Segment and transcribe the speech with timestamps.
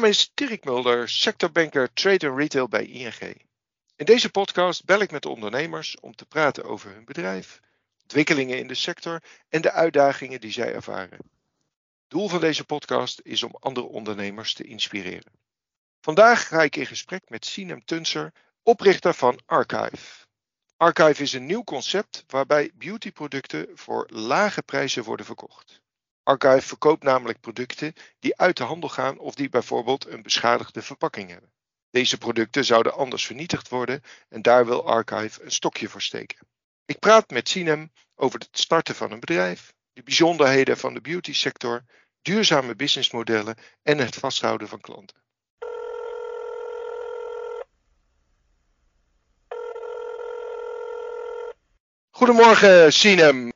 [0.00, 3.42] naam is Dirk Mulder, sectorbanker Trade Retail bij ING.
[3.96, 7.60] In deze podcast bel ik met ondernemers om te praten over hun bedrijf,
[8.02, 11.18] ontwikkelingen in de sector en de uitdagingen die zij ervaren.
[12.08, 15.32] Doel van deze podcast is om andere ondernemers te inspireren.
[16.00, 18.32] Vandaag ga ik in gesprek met Sinem Tunser,
[18.62, 20.26] oprichter van Archive.
[20.76, 25.84] Archive is een nieuw concept waarbij beautyproducten voor lage prijzen worden verkocht.
[26.26, 31.30] Archive verkoopt namelijk producten die uit de handel gaan of die bijvoorbeeld een beschadigde verpakking
[31.30, 31.52] hebben.
[31.90, 36.46] Deze producten zouden anders vernietigd worden en daar wil Archive een stokje voor steken.
[36.84, 41.32] Ik praat met Sinem over het starten van een bedrijf, de bijzonderheden van de beauty
[41.32, 41.84] sector,
[42.22, 45.16] duurzame businessmodellen en het vasthouden van klanten.
[52.10, 53.52] Goedemorgen Sinem.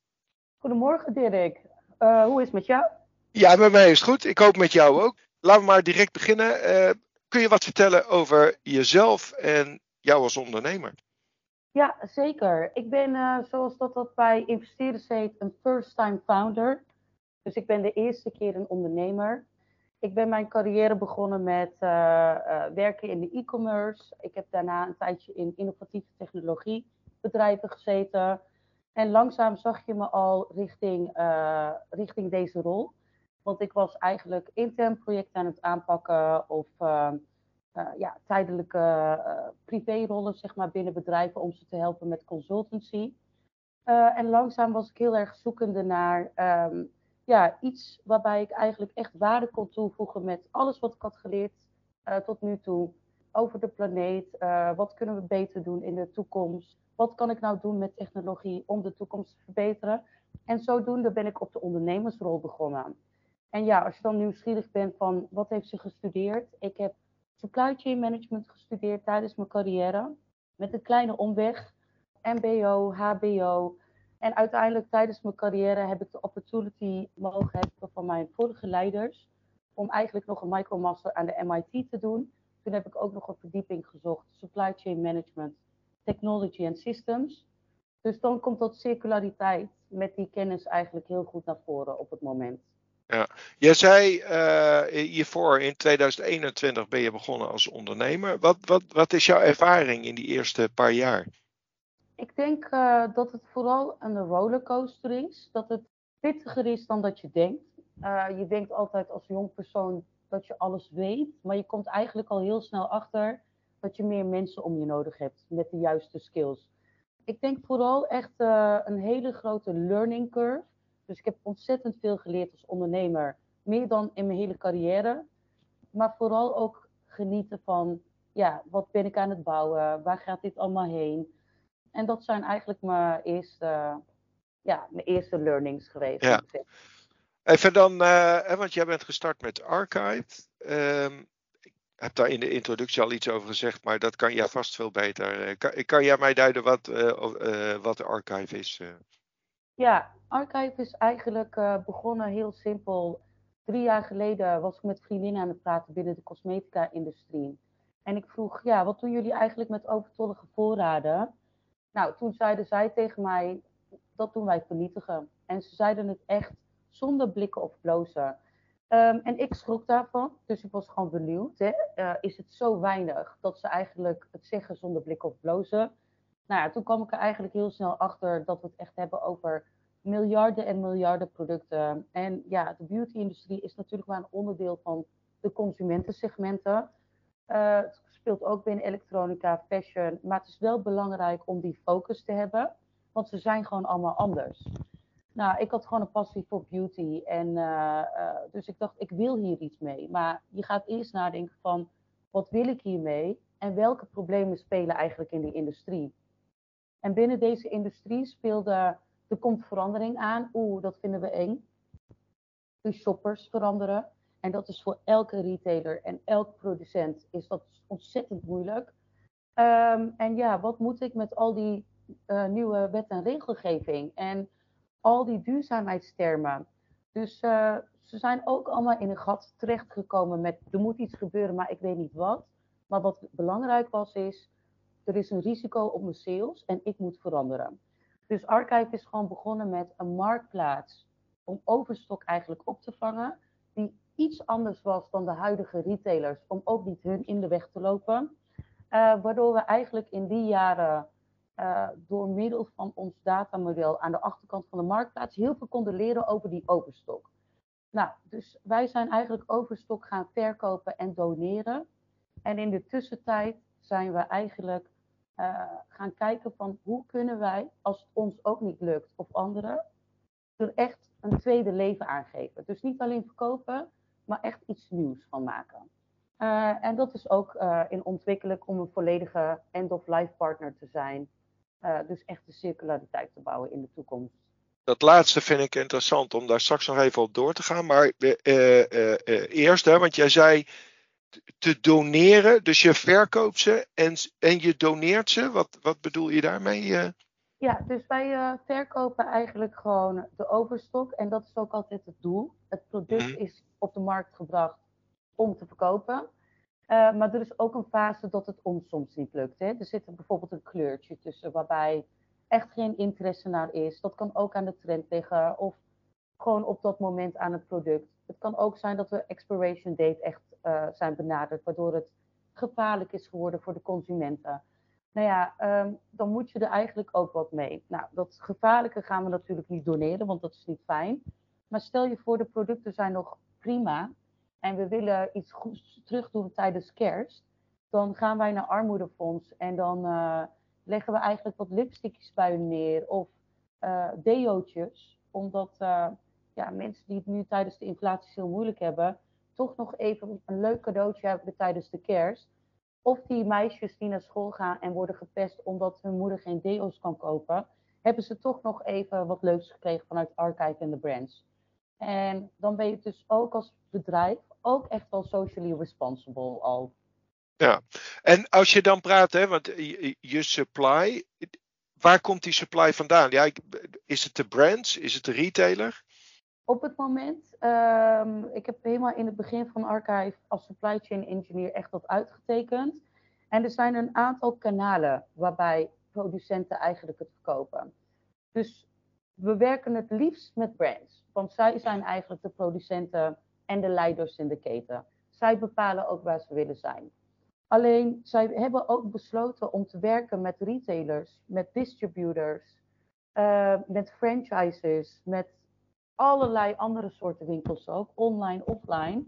[0.58, 1.68] Goedemorgen Dirk.
[2.02, 2.84] Uh, hoe is het met jou?
[3.30, 4.24] Ja, met mij is het goed.
[4.24, 5.16] Ik hoop met jou ook.
[5.40, 6.46] Laten we maar direct beginnen.
[6.46, 6.90] Uh,
[7.28, 10.94] kun je wat vertellen over jezelf en jou als ondernemer?
[11.70, 12.70] Ja, zeker.
[12.74, 16.82] Ik ben, uh, zoals dat, dat bij investeerders heet, een first-time founder.
[17.42, 19.44] Dus ik ben de eerste keer een ondernemer.
[19.98, 21.72] Ik ben mijn carrière begonnen met
[22.74, 24.14] werken in de e-commerce.
[24.20, 28.40] Ik heb daarna een tijdje in innovatieve technologiebedrijven gezeten.
[29.00, 32.92] En langzaam zag je me al richting, uh, richting deze rol.
[33.42, 37.12] Want ik was eigenlijk intern projecten aan het aanpakken of uh,
[37.74, 39.18] uh, ja, tijdelijke
[39.64, 43.12] privérollen zeg maar, binnen bedrijven om ze te helpen met consultancy.
[44.14, 46.30] en langzaam was ik heel erg zoekende naar
[46.70, 46.90] um,
[47.24, 51.52] ja, iets waarbij ik eigenlijk echt waarde kon toevoegen met alles wat ik had geleerd
[52.24, 52.92] tot nu toe
[53.32, 54.36] over de planeet.
[54.76, 56.76] wat kunnen we beter doen in de toekomst?
[56.96, 60.02] Wat kan ik nou doen met technologie om de toekomst te verbeteren?
[60.44, 62.96] En zodoende ben ik op de ondernemersrol begonnen.
[63.50, 66.56] En ja, als je dan nieuwsgierig bent van wat heeft ze gestudeerd?
[66.58, 66.94] Ik heb
[67.36, 70.14] supply chain management gestudeerd tijdens mijn carrière.
[70.56, 71.74] Met een kleine omweg.
[72.22, 73.76] MBO, HBO.
[74.18, 79.28] En uiteindelijk tijdens mijn carrière heb ik de opportunity mogen hebben van mijn vorige leiders.
[79.74, 82.32] Om eigenlijk nog een micromaster aan de MIT te doen.
[82.70, 85.54] Toen heb ik ook nog een verdieping gezocht, supply chain management
[86.04, 87.46] technology en systems.
[88.00, 92.20] Dus dan komt dat circulariteit met die kennis eigenlijk heel goed naar voren op het
[92.20, 92.60] moment.
[93.06, 93.28] Ja,
[93.58, 98.38] jij zei uh, hiervoor in 2021 ben je begonnen als ondernemer.
[98.38, 101.26] Wat, wat, wat is jouw ervaring in die eerste paar jaar?
[102.14, 105.48] Ik denk uh, dat het vooral een rollercoaster is.
[105.52, 105.82] Dat het
[106.20, 107.62] pittiger is dan dat je denkt.
[108.02, 112.28] Uh, je denkt altijd als jong persoon dat je alles weet, maar je komt eigenlijk
[112.28, 113.42] al heel snel achter
[113.80, 116.68] dat je meer mensen om je nodig hebt met de juiste skills.
[117.24, 120.62] Ik denk vooral echt uh, een hele grote learning curve.
[121.04, 123.36] Dus ik heb ontzettend veel geleerd als ondernemer.
[123.62, 125.24] Meer dan in mijn hele carrière.
[125.90, 128.00] Maar vooral ook genieten van,
[128.32, 130.02] ja, wat ben ik aan het bouwen?
[130.02, 131.34] Waar gaat dit allemaal heen?
[131.90, 134.00] En dat zijn eigenlijk mijn eerste,
[134.62, 136.24] ja, mijn eerste learnings geweest.
[136.24, 136.42] Ja.
[137.42, 140.24] Even dan, uh, want jij bent gestart met Archive.
[140.58, 141.28] Um,
[141.96, 144.90] heb daar in de introductie al iets over gezegd, maar dat kan jij vast veel
[144.90, 145.48] beter.
[145.48, 148.82] Eh, kan, kan jij mij duiden wat, uh, wat de archive is?
[149.74, 153.20] Ja, archive is eigenlijk begonnen heel simpel.
[153.64, 157.58] Drie jaar geleden was ik met vriendinnen aan het praten binnen de cosmetica-industrie.
[158.02, 161.34] En ik vroeg, ja, wat doen jullie eigenlijk met overtollige voorraden?
[161.92, 163.60] Nou, toen zeiden zij tegen mij,
[164.16, 165.30] dat doen wij vernietigen.
[165.46, 166.52] En ze zeiden het echt
[166.90, 168.36] zonder blikken of blozen.
[168.88, 171.58] Um, en ik schrok daarvan, dus ik was gewoon benieuwd.
[171.58, 171.72] Hè?
[171.96, 175.92] Uh, is het zo weinig dat ze eigenlijk het zeggen zonder blik of blozen?
[176.46, 179.22] Nou ja, toen kwam ik er eigenlijk heel snel achter dat we het echt hebben
[179.22, 179.64] over
[180.00, 182.06] miljarden en miljarden producten.
[182.12, 185.04] En ja, de beauty-industrie is natuurlijk maar een onderdeel van
[185.40, 186.90] de consumentensegmenten.
[187.48, 190.18] Uh, het speelt ook binnen elektronica, fashion.
[190.22, 192.76] Maar het is wel belangrijk om die focus te hebben,
[193.12, 194.68] want ze zijn gewoon allemaal anders.
[195.40, 197.20] Nou, ik had gewoon een passie voor beauty.
[197.24, 200.10] En uh, uh, dus ik dacht, ik wil hier iets mee.
[200.10, 201.88] Maar je gaat eerst nadenken van,
[202.30, 203.40] wat wil ik hiermee?
[203.58, 206.14] En welke problemen spelen eigenlijk in die industrie?
[207.00, 208.96] En binnen deze industrie speelde,
[209.28, 210.50] er komt verandering aan.
[210.52, 211.68] Oeh, dat vinden we eng.
[212.80, 214.08] De shoppers veranderen.
[214.40, 218.92] En dat is voor elke retailer en elk producent is dat ontzettend moeilijk.
[219.54, 221.86] Um, en ja, wat moet ik met al die
[222.26, 224.12] uh, nieuwe wet en regelgeving?
[224.14, 224.48] En
[225.00, 226.66] al die duurzaamheidstermen.
[227.12, 231.54] Dus uh, ze zijn ook allemaal in een gat terechtgekomen met er moet iets gebeuren,
[231.54, 232.44] maar ik weet niet wat.
[232.86, 234.50] Maar wat belangrijk was is,
[235.04, 237.80] er is een risico op mijn sales en ik moet veranderen.
[238.26, 241.08] Dus Archive is gewoon begonnen met een marktplaats
[241.44, 243.38] om overstok eigenlijk op te vangen,
[243.72, 247.68] die iets anders was dan de huidige retailers, om ook niet hun in de weg
[247.72, 248.36] te lopen.
[248.90, 251.08] Uh, waardoor we eigenlijk in die jaren
[251.60, 255.94] uh, door middel van ons datamodel aan de achterkant van de marktplaats heel veel konden
[255.94, 257.30] leren over die overstok.
[257.90, 261.86] Nou, dus wij zijn eigenlijk overstok gaan verkopen en doneren.
[262.42, 264.90] En in de tussentijd zijn we eigenlijk
[265.36, 269.84] uh, gaan kijken van hoe kunnen wij, als het ons ook niet lukt of anderen,
[270.56, 272.64] er echt een tweede leven aangeven.
[272.66, 273.88] Dus niet alleen verkopen,
[274.24, 275.90] maar echt iets nieuws van maken.
[276.38, 281.28] Uh, en dat is ook uh, in ontwikkelen om een volledige end-of-life partner te zijn.
[281.82, 284.34] Uh, dus echt de circulariteit te bouwen in de toekomst.
[284.84, 287.86] Dat laatste vind ik interessant om daar straks nog even op door te gaan.
[287.86, 288.12] Maar
[289.48, 290.66] eerst, hè, want jij zei
[291.58, 295.50] te doneren, dus je verkoopt ze en, en je doneert ze.
[295.50, 297.12] Wat, wat bedoel je daarmee?
[297.60, 302.14] Ja, dus wij uh, verkopen eigenlijk gewoon de overstok en dat is ook altijd het
[302.20, 302.52] doel.
[302.68, 303.46] Het product mm.
[303.46, 304.78] is op de markt gebracht
[305.34, 306.28] om te verkopen.
[306.90, 309.58] Uh, maar er is ook een fase dat het ons soms niet lukt.
[309.58, 309.66] Hè?
[309.66, 312.06] Er zit bijvoorbeeld een kleurtje tussen waarbij
[312.48, 314.00] echt geen interesse naar is.
[314.00, 315.74] Dat kan ook aan de trend liggen of
[316.36, 318.08] gewoon op dat moment aan het product.
[318.26, 322.06] Het kan ook zijn dat we expiration date echt uh, zijn benaderd, waardoor het
[322.52, 324.62] gevaarlijk is geworden voor de consumenten.
[325.12, 325.54] Nou ja,
[325.84, 327.84] um, dan moet je er eigenlijk ook wat mee.
[327.86, 331.22] Nou, dat gevaarlijke gaan we natuurlijk niet doneren, want dat is niet fijn.
[331.68, 334.10] Maar stel je voor, de producten zijn nog prima
[334.60, 337.44] en we willen iets goeds terug doen tijdens kerst.
[337.90, 340.42] Dan gaan wij naar armoedefonds en dan uh,
[340.82, 343.28] leggen we eigenlijk wat lipstickjes bij hun neer of
[343.80, 344.86] uh.
[345.30, 346.06] Omdat uh,
[346.54, 349.18] ja, mensen die het nu tijdens de inflatie heel moeilijk hebben,
[349.54, 352.48] toch nog even een leuk cadeautje hebben tijdens de kerst.
[353.02, 356.98] Of die meisjes die naar school gaan en worden gepest omdat hun moeder geen deo's
[356.98, 357.66] kan kopen,
[358.02, 361.46] hebben ze toch nog even wat leuks gekregen vanuit Archive en de brands.
[361.96, 366.92] En dan ben je dus ook als bedrijf ook echt wel socially responsible al.
[367.56, 367.80] Ja,
[368.22, 369.66] en als je dan praat, hè, want
[370.20, 371.24] je, supply,
[372.00, 373.30] waar komt die supply vandaan?
[373.30, 373.50] Ja,
[374.06, 374.96] is het de brands?
[374.96, 376.04] Is het de retailer?
[376.64, 381.26] Op het moment, um, ik heb helemaal in het begin van Archive als supply chain
[381.26, 382.94] engineer echt dat uitgetekend.
[383.48, 387.92] En er zijn een aantal kanalen waarbij producenten eigenlijk het verkopen.
[388.52, 388.86] Dus
[389.34, 391.24] we werken het liefst met brands.
[391.32, 393.38] Want zij zijn eigenlijk de producenten
[393.70, 395.04] en de leiders in de keten.
[395.28, 397.10] Zij bepalen ook waar ze willen zijn.
[397.66, 402.82] Alleen zij hebben ook besloten om te werken met retailers, met distributors,
[403.34, 405.48] uh, met franchises, met
[406.14, 409.24] allerlei andere soorten winkels ook, online, offline.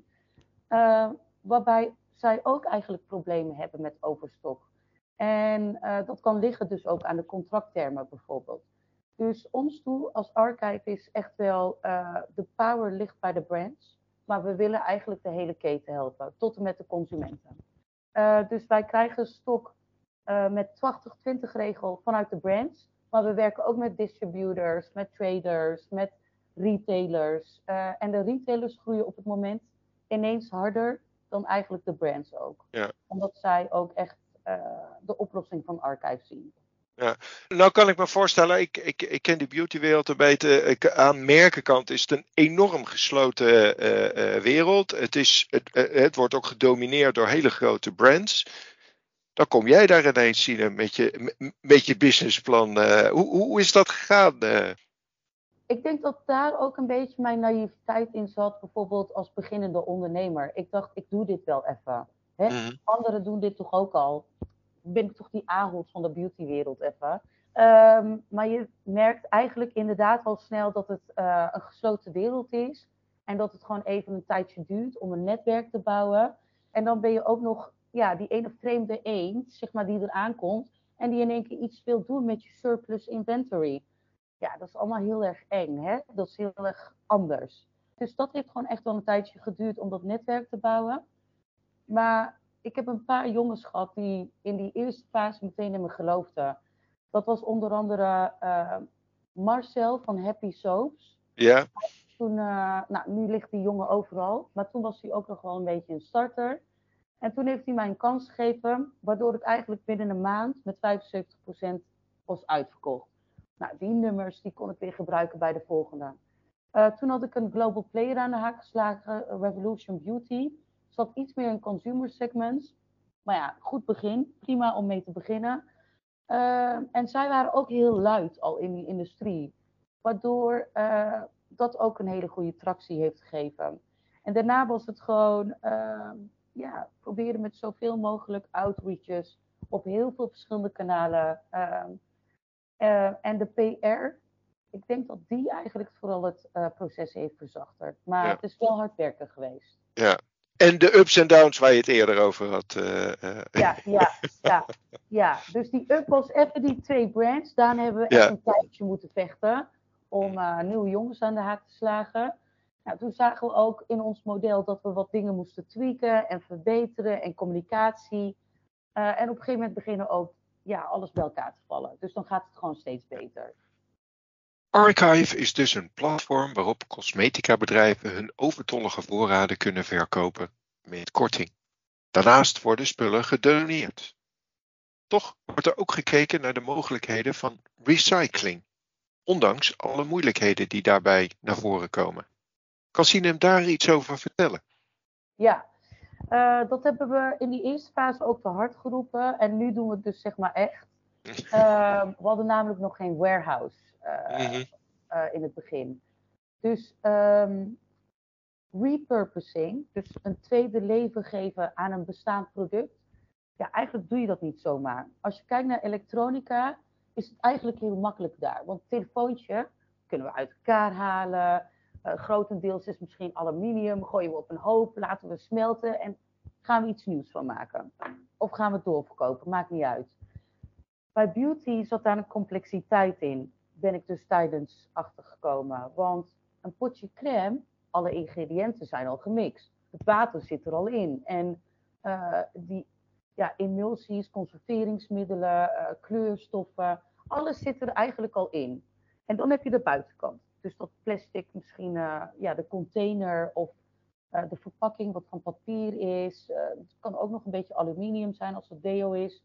[0.69, 1.11] Uh,
[1.41, 4.69] waarbij zij ook eigenlijk problemen hebben met overstok.
[5.17, 8.63] En uh, dat kan liggen dus ook aan de contracttermen bijvoorbeeld.
[9.17, 11.79] Dus ons doel als archive is echt wel,
[12.35, 14.02] de power ligt bij de brands.
[14.25, 17.57] Maar we willen eigenlijk de hele keten helpen, tot en met de consumenten.
[18.13, 19.75] Uh, dus wij krijgen stok
[20.27, 22.91] uh, met 80-20 regel vanuit de brands.
[23.11, 26.13] Maar we werken ook met distributors, met traders, met
[26.55, 27.63] retailers.
[27.67, 29.63] Uh, en de retailers groeien op het moment
[30.09, 32.67] ineens harder dan eigenlijk de brands ook.
[32.71, 32.93] Ja.
[33.07, 34.17] Omdat zij ook echt
[35.01, 36.53] de oplossing van archive zien.
[36.95, 37.17] Ja,
[37.49, 40.63] nou kan ik me voorstellen, ik, ik, ik ken die beautywereld een beetje.
[40.63, 44.91] Ik, aan merkenkant is het een enorm gesloten uh, uh, wereld.
[44.91, 48.47] Het, is, het, uh, het wordt ook gedomineerd door hele grote brands.
[49.33, 52.79] Dan kom jij daar ineens zien met je, met je businessplan.
[53.09, 54.39] hoe, hoe is dat gegaan?
[55.67, 60.51] Ik denk dat daar ook een beetje mijn naïviteit in zat, bijvoorbeeld als beginnende ondernemer.
[60.55, 62.09] Ik dacht, ik doe dit wel even.
[62.37, 62.49] Hè?
[62.49, 62.79] Mm.
[62.85, 64.27] Anderen doen dit toch ook al
[64.83, 67.23] ben ik toch die Ahold van de beautywereld even.
[67.55, 72.89] Um, maar je merkt eigenlijk inderdaad al snel dat het uh, een gesloten wereld is.
[73.25, 76.37] En dat het gewoon even een tijdje duurt om een netwerk te bouwen.
[76.71, 80.11] En dan ben je ook nog ja, die ene vreemde eend, zeg maar, die er
[80.11, 80.71] aankomt.
[80.97, 83.83] En die in één keer iets wil doen met je surplus inventory.
[84.39, 85.99] Ja, dat is allemaal heel erg eng, hè?
[86.13, 87.69] Dat is heel erg anders.
[87.95, 91.05] Dus dat heeft gewoon echt wel een tijdje geduurd om dat netwerk te bouwen.
[91.85, 95.89] Maar ik heb een paar jongens gehad die in die eerste fase meteen in me
[95.89, 96.59] geloofden.
[97.11, 98.77] Dat was onder andere uh,
[99.33, 101.21] Marcel van Happy Soaps.
[101.35, 101.67] Ja.
[102.17, 105.57] Toen, uh, nou, nu ligt die jongen overal, maar toen was hij ook nog wel
[105.57, 106.63] een beetje een starter.
[107.19, 110.77] En toen heeft hij mij een kans gegeven, waardoor het eigenlijk binnen een maand met
[110.77, 110.79] 75%
[112.25, 113.09] was uitverkocht.
[113.57, 116.13] Nou, die nummers die kon ik weer gebruiken bij de volgende.
[116.73, 120.51] Uh, toen had ik een global player aan de haak geslagen, Revolution Beauty
[120.93, 122.75] zat iets meer in consumer segments.
[123.23, 124.35] Maar ja, goed begin.
[124.41, 125.65] Prima om mee te beginnen.
[126.29, 129.55] Uh, en zij waren ook heel luid al in die industrie.
[130.01, 133.81] Waardoor uh, dat ook een hele goede tractie heeft gegeven.
[134.23, 136.17] En daarna was het gewoon ehm,
[136.53, 141.41] ja, proberen met zoveel mogelijk outreaches op heel veel verschillende kanalen.
[141.51, 141.91] ehm,
[142.77, 144.19] eh, en de PR,
[144.77, 147.97] ik denk dat die eigenlijk vooral het eh, proces heeft verzachterd.
[148.05, 148.33] Maar Ja.
[148.33, 149.79] het is wel hard werken geweest.
[149.95, 150.19] Ja.
[150.63, 152.75] En de ups en downs waar je het eerder over had.
[152.77, 154.09] eh, eh, Ja, ja,
[154.43, 154.67] ja,
[155.09, 155.39] ja.
[155.53, 157.55] Dus die up was even die twee brands.
[157.55, 158.21] Daarna hebben we Ja.
[158.21, 159.69] echt een tijdje moeten vechten
[160.09, 162.37] om eh, nieuwe jongens aan de haak te slagen.
[162.85, 166.41] Nou, toen zagen we ook in ons model dat we wat dingen moesten tweaken en
[166.41, 168.37] verbeteren en communicatie.
[168.93, 171.97] En op een gegeven moment beginnen ook ja, alles bij elkaar te vallen.
[172.01, 173.53] Dus dan gaat het gewoon steeds beter.
[174.75, 180.51] Archive is dus een platform waarop cosmetica bedrijven hun overtollige voorraden kunnen verkopen
[180.85, 181.53] met korting.
[182.11, 184.17] Daarnaast worden spullen gedoneerd.
[185.07, 188.63] Toch wordt er ook gekeken naar de mogelijkheden van recycling,
[189.25, 192.27] ondanks alle moeilijkheden die daarbij naar voren komen.
[192.91, 194.63] Kan Sinem daar iets over vertellen?
[195.35, 195.67] Ja,
[196.29, 199.39] eh, dat hebben we in die eerste fase ook te hard geroepen.
[199.39, 200.87] En nu doen we het dus zeg maar echt.
[201.51, 204.63] Eh, we hadden namelijk nog geen warehouse eh, Mhm.
[205.07, 206.03] eh, in het begin.
[206.61, 207.65] Dus ehm,
[208.71, 212.95] repurposing, dus een tweede leven geven aan een bestaand product.
[213.57, 215.09] Ja, eigenlijk doe je dat niet zomaar.
[215.21, 216.79] Als je kijkt naar elektronica,
[217.15, 218.63] is het eigenlijk heel makkelijk daar.
[218.65, 219.69] Want een telefoontje
[220.07, 221.67] kunnen we uit elkaar halen.
[222.03, 226.17] Eh, grotendeels is misschien aluminium, gooien we op een hoop, laten we smelten en
[226.61, 227.93] gaan we iets nieuws van maken.
[228.37, 230.07] Of gaan we het doorverkopen, maakt niet uit.
[231.13, 235.93] Bij beauty zat daar een complexiteit in, ben ik dus tijdens achtergekomen.
[235.95, 237.61] Want een potje crème,
[237.91, 239.73] alle ingrediënten zijn al gemixt.
[239.91, 241.21] Het water zit er al in.
[241.25, 241.63] En
[242.01, 242.87] eh, die
[243.35, 248.85] ja, emulsies, conserveringsmiddelen, eh, kleurstoffen, alles zit er eigenlijk al in.
[249.27, 250.41] En dan heb je de buitenkant.
[250.61, 253.71] Dus dat plastic, misschien eh, ja, de container of
[254.49, 256.51] de verpakking wat van papier is.
[256.79, 259.43] Het kan ook nog een beetje aluminium zijn als het deo is.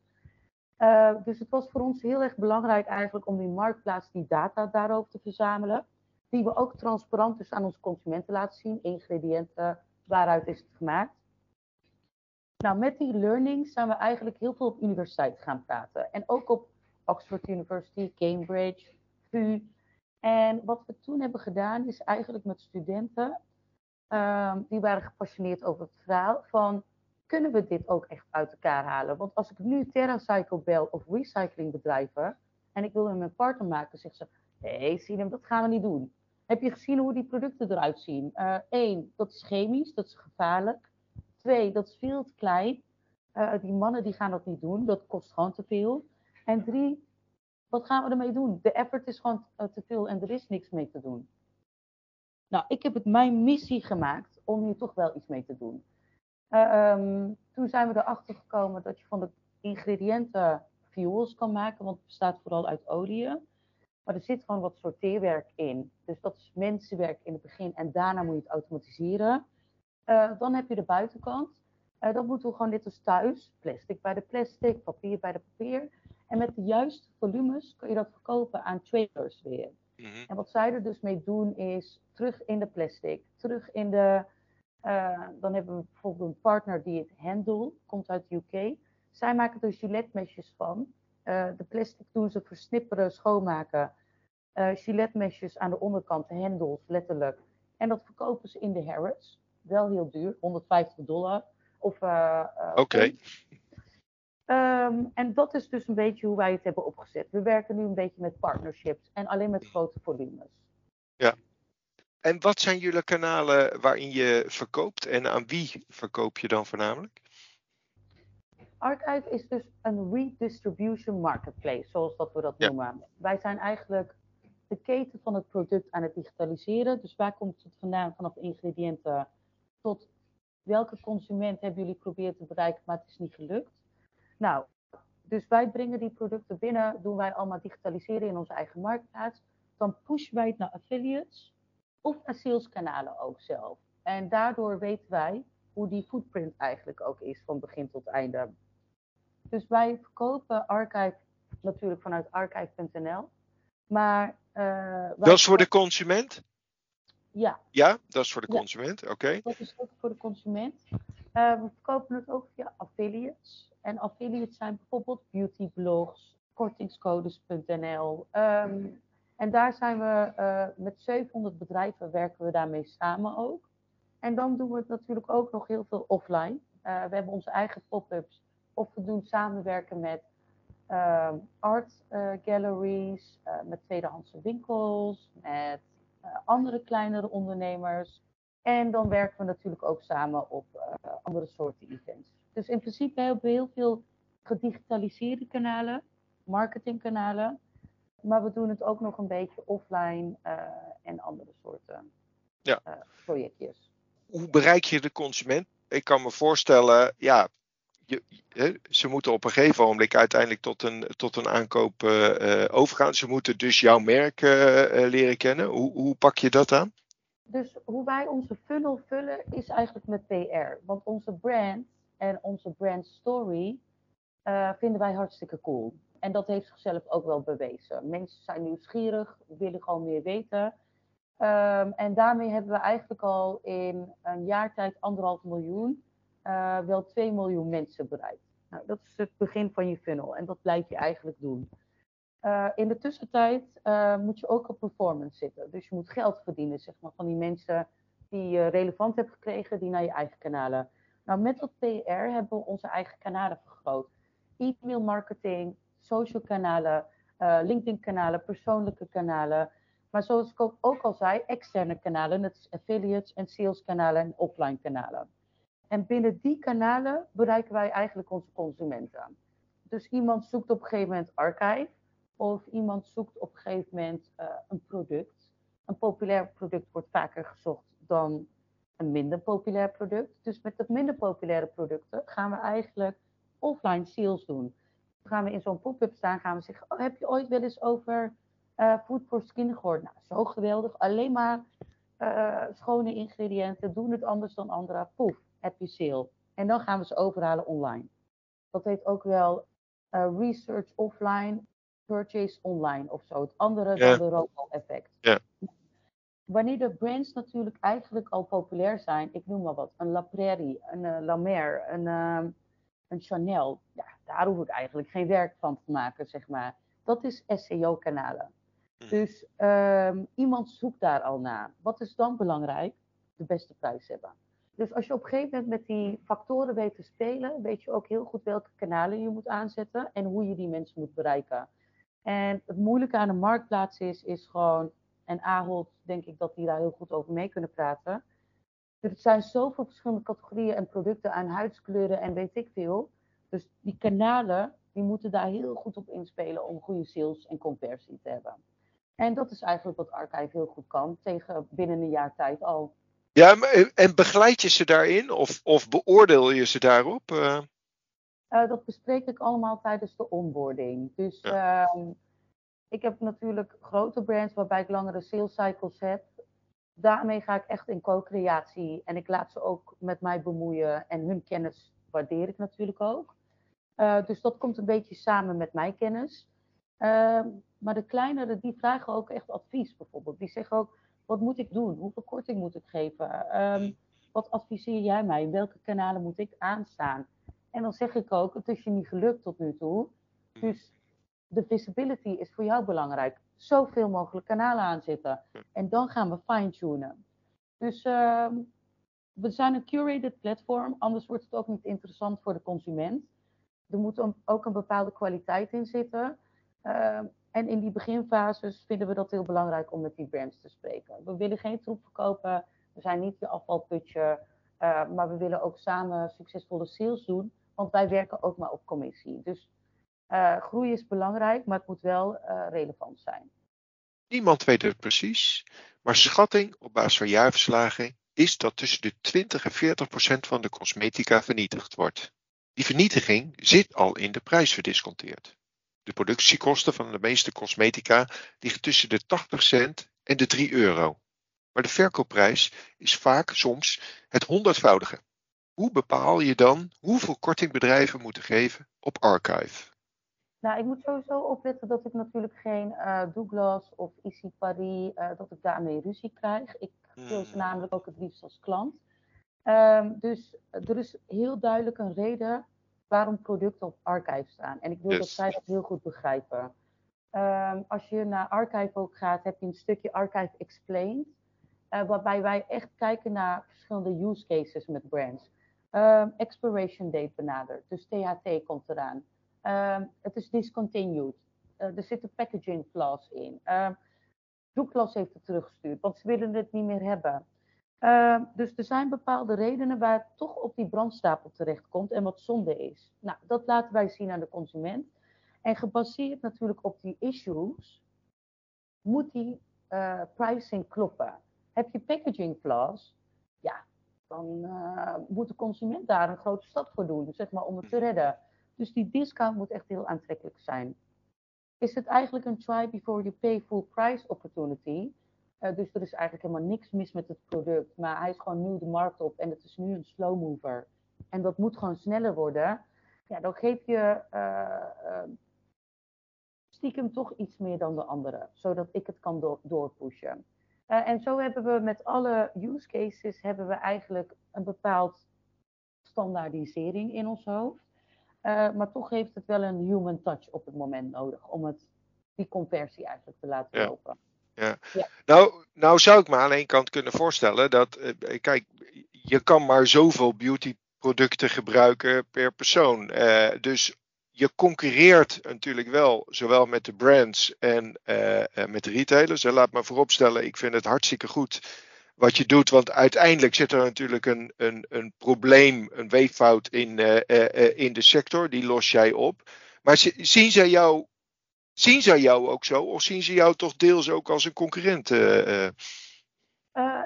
[0.78, 4.66] Eh, dus het was voor ons heel erg belangrijk eigenlijk om die marktplaats, die data
[4.66, 5.86] daarover te verzamelen.
[6.30, 8.84] Die we ook transparant dus aan onze consumenten laten zien.
[8.84, 11.16] Ingrediënten, waaruit is het gemaakt.
[12.58, 16.12] Nou, met die learning zijn we eigenlijk heel veel op universiteit gaan praten.
[16.12, 16.68] En ook op
[17.06, 18.92] Oxford University, Cambridge,
[19.30, 19.68] VU.
[20.20, 23.42] En wat we toen hebben gedaan is eigenlijk met studenten,
[24.08, 26.84] ehm, die waren gepassioneerd over het verhaal van,
[27.28, 29.18] kunnen we dit ook echt uit elkaar halen?
[29.18, 32.38] Want als ik nu TerraCycle bel of recyclingbedrijven
[32.72, 35.82] en ik wil met mijn partner maken, zeggen ze, nee Sinem, dat gaan we niet
[35.82, 36.14] doen.
[36.46, 38.32] Heb je gezien hoe die producten eruit zien?
[38.70, 40.90] Eén, dat is chemisch, dat is gevaarlijk.
[41.42, 42.82] Twee, dat is veel te klein.
[43.38, 46.06] Eh, die mannen die gaan dat niet doen, dat kost gewoon te veel.
[46.46, 47.08] En drie,
[47.70, 48.60] wat gaan we ermee doen?
[48.62, 51.28] De effort is gewoon eh, te veel en er is niks mee te doen.
[52.48, 55.84] Nou, ik heb het mijn missie gemaakt om hier toch wel iets mee te doen.
[56.48, 59.30] Eh, ehm, toen zijn we erachter gekomen dat je van de
[59.62, 63.40] ingrediënten fuels kan maken, want het bestaat vooral uit oliën.
[64.04, 65.92] Maar er zit gewoon wat sorteerwerk in.
[66.06, 69.46] Dus dat is mensenwerk in het begin en daarna moet je het automatiseren.
[70.04, 71.50] Eh, dan heb je de buitenkant.
[72.00, 75.40] Eh, dan moeten we gewoon net als thuis, plastic bij de plastic, papier bij de
[75.40, 75.90] papier.
[76.28, 79.70] En met de juiste volumes kun je dat verkopen aan traders weer.
[79.96, 80.24] Mhm.
[80.28, 84.26] En wat zij er dus mee doen is terug in de plastic, terug in de.
[84.88, 88.76] Eh, dan hebben we bijvoorbeeld een partner die het Handle, komt uit UK.
[89.12, 90.88] Zij maken er Gillette-mesjes van.
[91.24, 93.94] Eh, de plastic doen ze versnipperen, schoonmaken.
[94.54, 97.40] Eh Gillette-mesjes aan de onderkant, de handles letterlijk.
[97.78, 99.42] En dat verkopen ze in de Harrods.
[99.62, 101.44] Wel heel duur, 150 dollar.
[101.78, 102.02] Of,
[102.76, 103.12] Oké.
[104.46, 107.28] Ehm, en dat is dus een beetje hoe wij het hebben opgezet.
[107.32, 110.66] We werken nu een beetje met partnerships en alleen met grote volumes.
[112.28, 117.22] En wat zijn jullie kanalen waarin je verkoopt en aan wie verkoop je dan voornamelijk?
[118.78, 122.68] Archive is dus een redistribution marketplace, zoals dat we dat Ja.
[122.68, 123.04] noemen.
[123.18, 124.16] Wij zijn eigenlijk
[124.68, 127.02] de keten van het product aan het digitaliseren.
[127.02, 129.28] Dus waar komt het vandaan vanaf de ingrediënten
[129.82, 130.10] tot
[130.64, 133.72] welke consument hebben jullie geprobeerd te bereiken, maar het is niet gelukt.
[134.38, 134.66] Nou,
[135.24, 139.44] dus wij brengen die producten binnen, doen wij allemaal digitaliseren in onze eigen marktplaats.
[139.78, 141.56] Dan pushen wij het naar affiliates
[142.02, 143.78] of naar saleskanalen ook zelf.
[144.04, 148.50] En daardoor weten wij hoe die footprint eigenlijk ook is van begin tot einde.
[149.42, 151.16] Dus wij verkopen Archive
[151.62, 153.30] natuurlijk vanuit archive.nl.
[153.88, 156.44] Maar eh, Dat is voor de consument?
[157.32, 158.58] Ja, Ja, dat is voor de Ja.
[158.58, 159.10] consument.
[159.10, 159.40] Oké.
[159.44, 160.82] dat is ook voor de consument.
[161.32, 163.72] Eh, we verkopen het ook via affiliates.
[163.82, 168.28] En affiliates zijn bijvoorbeeld beautyblogs, kortingscodes.nl.
[169.38, 173.70] en daar zijn we eh, met 700 bedrijven werken we daarmee samen ook.
[174.20, 176.58] En dan doen we het natuurlijk ook nog heel veel offline.
[176.82, 180.24] we hebben onze eigen pop-ups of we doen samenwerken met
[181.60, 182.06] art
[182.44, 185.82] galleries, met tweedehandse winkels, met
[186.46, 188.22] andere kleinere ondernemers.
[188.62, 190.66] En dan werken we natuurlijk ook samen op
[191.22, 192.32] andere soorten events.
[192.54, 194.04] Dus in principe hebben we heel veel
[194.44, 196.04] gedigitaliseerde kanalen,
[196.44, 197.60] marketingkanalen.
[198.22, 200.54] Maar we doen het ook nog een beetje offline uh,
[201.04, 202.12] en andere soorten
[202.62, 202.80] ja.
[202.88, 202.94] uh,
[203.26, 203.92] projectjes.
[204.30, 205.68] Hoe bereik je de consument?
[205.88, 207.48] Ik kan me voorstellen, ja,
[208.06, 208.22] je,
[208.90, 213.14] ze moeten op een gegeven moment uiteindelijk tot een, tot een aankoop uh, overgaan.
[213.14, 215.66] Ze moeten dus jouw merk leren kennen.
[215.66, 216.94] Hoe, hoe pak je dat aan?
[217.44, 220.86] Dus hoe wij onze funnel vullen is eigenlijk met PR.
[220.86, 223.80] Want onze brand en onze brand story
[224.44, 225.94] uh, vinden wij hartstikke cool.
[226.20, 228.10] En dat heeft zichzelf ook wel bewezen.
[228.10, 230.66] Mensen zijn nieuwsgierig, willen gewoon meer weten.
[231.40, 236.04] Um, en daarmee hebben we eigenlijk al in een jaar tijd anderhalf miljoen,
[236.44, 238.42] uh, wel 2 miljoen mensen bereikt.
[238.70, 241.70] Nou, dat is het begin van je funnel en dat blijf je eigenlijk doen.
[242.42, 245.72] Uh, in de tussentijd uh, moet je ook op performance zitten.
[245.72, 247.88] Dus je moet geld verdienen, zeg maar, van die mensen
[248.30, 250.90] die je relevant hebt gekregen, die naar je eigen kanalen.
[251.24, 254.10] Nou, met dat PR hebben we onze eigen kanalen vergroot
[254.58, 255.76] e-mail marketing,
[256.08, 257.06] social kanalen,
[257.40, 259.70] uh, LinkedIn kanalen, persoonlijke kanalen.
[260.10, 264.34] Maar zoals ik ook, al zei, externe kanalen, net als affiliates en sales kanalen en
[264.36, 265.30] offline kanalen.
[265.88, 269.38] En binnen die kanalen bereiken wij eigenlijk onze consumenten.
[269.84, 271.90] Dus iemand zoekt op een gegeven moment archive,
[272.36, 275.50] of iemand zoekt op een gegeven moment uh, een product.
[275.86, 278.48] Een populair product wordt vaker gezocht dan
[278.96, 280.44] een minder populair product.
[280.44, 283.18] Dus met de minder populaire producten gaan we eigenlijk
[283.60, 284.76] offline sales doen.
[285.28, 287.82] Gaan we in zo'n pop-up staan, gaan we zeggen, oh, heb je ooit wel eens
[287.82, 288.34] over
[288.78, 290.04] uh, food for skin gehoord?
[290.04, 291.00] Nou, zo geweldig.
[291.00, 291.64] Alleen maar
[292.20, 295.10] uh, schone ingrediënten, doen het anders dan anderen.
[295.16, 296.30] Poef, heb je sale.
[296.54, 298.06] En dan gaan we ze overhalen online.
[298.72, 299.66] Dat heet ook wel
[300.12, 301.62] uh, research offline,
[302.06, 303.42] purchase online of zo.
[303.42, 305.10] Het andere dan de ROCO-effect.
[305.20, 305.40] Ja.
[306.46, 310.80] Wanneer de brands natuurlijk eigenlijk al populair zijn, ik noem maar wat, een La Prairie,
[310.92, 312.48] een uh, La Mer, een ehm,
[313.08, 316.76] een Chanel, ja, daar hoef ik eigenlijk geen werk van te maken, zeg maar.
[317.04, 318.52] Dat is SEO-kanalen.
[318.98, 319.08] Hm.
[319.08, 321.74] Dus um, iemand zoekt daar al naar.
[321.82, 322.94] Wat is dan belangrijk?
[323.36, 324.32] De beste prijs hebben.
[324.76, 327.92] Dus als je op een gegeven moment met die factoren weet te spelen, weet je
[327.92, 331.68] ook heel goed welke kanalen je moet aanzetten en hoe je die mensen moet bereiken.
[332.22, 334.92] En het moeilijke aan een marktplaats is, is gewoon,
[335.26, 338.24] en Ahold denk ik dat die daar heel goed over mee kunnen praten,
[339.00, 343.12] er zijn zoveel verschillende categorieën en producten aan huidskleuren en weet ik veel.
[343.50, 348.20] Dus die kanalen, die moeten daar heel goed op inspelen om goede sales en conversie
[348.24, 348.56] te hebben.
[349.16, 352.96] En dat is eigenlijk wat Archive heel goed kan, tegen binnen een jaar tijd al.
[353.32, 353.56] Ja,
[353.94, 357.32] en begeleid je ze daarin of, of beoordeel je ze daarop?
[357.32, 357.60] Uh...
[358.50, 361.12] Uh, dat bespreek ik allemaal tijdens de onboarding.
[361.16, 361.90] Dus ja.
[361.96, 362.08] uh,
[362.90, 366.24] ik heb natuurlijk grote brands waarbij ik langere sales cycles heb
[367.00, 369.02] daarmee ga ik echt in co-creatie.
[369.06, 371.08] En ik laat ze ook met mij bemoeien.
[371.08, 373.36] En hun kennis waardeer ik natuurlijk ook.
[373.98, 376.50] Uh, dus dat komt een beetje samen met mijn kennis.
[377.00, 377.42] Uh,
[377.78, 380.40] maar de kleinere, die vragen ook echt advies bijvoorbeeld.
[380.40, 381.96] Die zeggen ook, wat moet ik doen?
[381.96, 383.62] Hoeveel korting moet ik geven?
[383.62, 383.98] Um,
[384.32, 385.50] wat adviseer jij mij?
[385.50, 387.28] Welke kanalen moet ik aanstaan?
[387.72, 390.08] En dan zeg ik ook, het is je niet gelukt tot nu toe.
[390.60, 390.94] Dus
[391.48, 395.42] de visibility is voor jou belangrijk zoveel mogelijk kanalen aanzetten.
[395.72, 397.26] En dan gaan we fine-tunen.
[397.78, 398.48] Dus uh,
[399.34, 403.26] we zijn een curated platform, anders wordt het ook niet interessant voor de consument.
[403.90, 406.38] Er moet ook een bepaalde kwaliteit in zitten.
[406.84, 407.20] Uh,
[407.52, 411.16] en in die beginfases vinden we dat heel belangrijk om met die brands te spreken.
[411.26, 414.40] We willen geen troep verkopen, we zijn niet je afvalputje,
[414.80, 418.86] uh, maar we willen ook samen succesvolle sales doen, want wij werken ook maar op
[418.86, 419.42] commissie.
[419.44, 419.70] Dus
[420.30, 423.52] uh, groei is belangrijk, maar het moet wel uh, relevant zijn.
[424.28, 425.66] Niemand weet het precies,
[426.02, 430.62] maar schatting op basis van jaarverslagen is dat tussen de 20 en 40 procent van
[430.62, 432.32] de cosmetica vernietigd wordt.
[432.74, 435.58] Die vernietiging zit al in de prijs verdisconteerd.
[436.04, 441.20] De productiekosten van de meeste cosmetica liggen tussen de 80 cent en de 3 euro.
[441.72, 445.22] Maar de verkoopprijs is vaak soms het honderdvoudige.
[445.74, 449.97] Hoe bepaal je dan hoeveel korting bedrijven moeten geven op archive?
[450.68, 455.30] Nou, ik moet sowieso opletten dat ik natuurlijk geen uh, Douglas of Issy Paris, uh,
[455.38, 456.78] dat ik daarmee ruzie krijg.
[456.78, 457.58] Ik wil ze hmm.
[457.58, 458.96] namelijk ook het liefst als klant.
[459.64, 462.66] Um, dus er is heel duidelijk een reden
[463.08, 464.82] waarom producten op Archive staan.
[464.82, 465.20] En ik wil yes.
[465.20, 466.74] dat zij dat heel goed begrijpen.
[467.32, 471.28] Um, als je naar Archive ook gaat, heb je een stukje Archive Explained.
[471.90, 475.52] waarbij wij echt kijken naar verschillende use cases met brands.
[475.92, 479.26] Um, expiration date benaderd, dus THT komt eraan.
[479.64, 481.36] Um, het is discontinued.
[481.78, 483.60] Uh, er zitten packaging flaws in.
[483.66, 483.98] Um,
[484.74, 487.46] Douglas heeft het teruggestuurd, want ze willen het niet meer hebben.
[488.00, 492.40] Uh, dus er zijn bepaalde redenen waar het toch op die brandstapel terechtkomt en wat
[492.40, 493.14] zonde is.
[493.20, 495.06] Nou, dat laten wij zien aan de consument.
[495.62, 498.04] En gebaseerd natuurlijk op die issues,
[499.02, 501.34] moet die uh, pricing kloppen.
[501.74, 503.16] Heb je packaging flaws,
[503.60, 503.86] ja,
[504.28, 507.90] dan uh, moet de consument daar een grote stap voor doen, zeg maar, om het
[507.90, 508.38] te redden.
[508.78, 510.96] Dus die discount moet echt heel aantrekkelijk zijn.
[511.78, 515.12] Is het eigenlijk een try before you pay full price opportunity?
[515.60, 518.72] Uh, dus er is eigenlijk helemaal niks mis met het product, maar hij is gewoon
[518.72, 520.88] nu de markt op en het is nu een slow mover.
[521.30, 522.86] En dat moet gewoon sneller worden.
[523.28, 525.24] Ja, dan geef je uh,
[526.70, 530.46] stiekem toch iets meer dan de andere, zodat ik het kan do doorpushen.
[530.86, 535.28] En zo hebben we met alle use cases hebben we eigenlijk een bepaald
[536.02, 537.87] standaardisering in ons hoofd.
[538.48, 541.86] Uh, maar toch heeft het wel een human touch op het moment nodig om het,
[542.36, 543.86] die conversie eigenlijk te laten ja.
[543.86, 544.18] lopen.
[544.54, 544.78] Ja.
[544.94, 545.08] ja.
[545.26, 548.66] Nou, nou zou ik me aan één kant kunnen voorstellen dat, uh, kijk,
[549.12, 553.12] je kan maar zoveel beautyproducten gebruiken per persoon.
[553.14, 553.96] Uh, dus
[554.32, 558.00] je concurreert natuurlijk wel, zowel met de brands en
[558.70, 559.44] met de retailers.
[559.44, 561.86] En laat me vooropstellen, ik vind het hartstikke goed
[562.18, 566.98] wat je doet, want uiteindelijk zit er natuurlijk een, een, een probleem, een weeffout in,
[566.98, 569.50] uh, uh, in de sector, die los jij op.
[569.82, 571.06] Maar zien zij jou,
[571.74, 575.10] zien zij jou ook zo, of zien ze jou toch deels ook als een concurrent?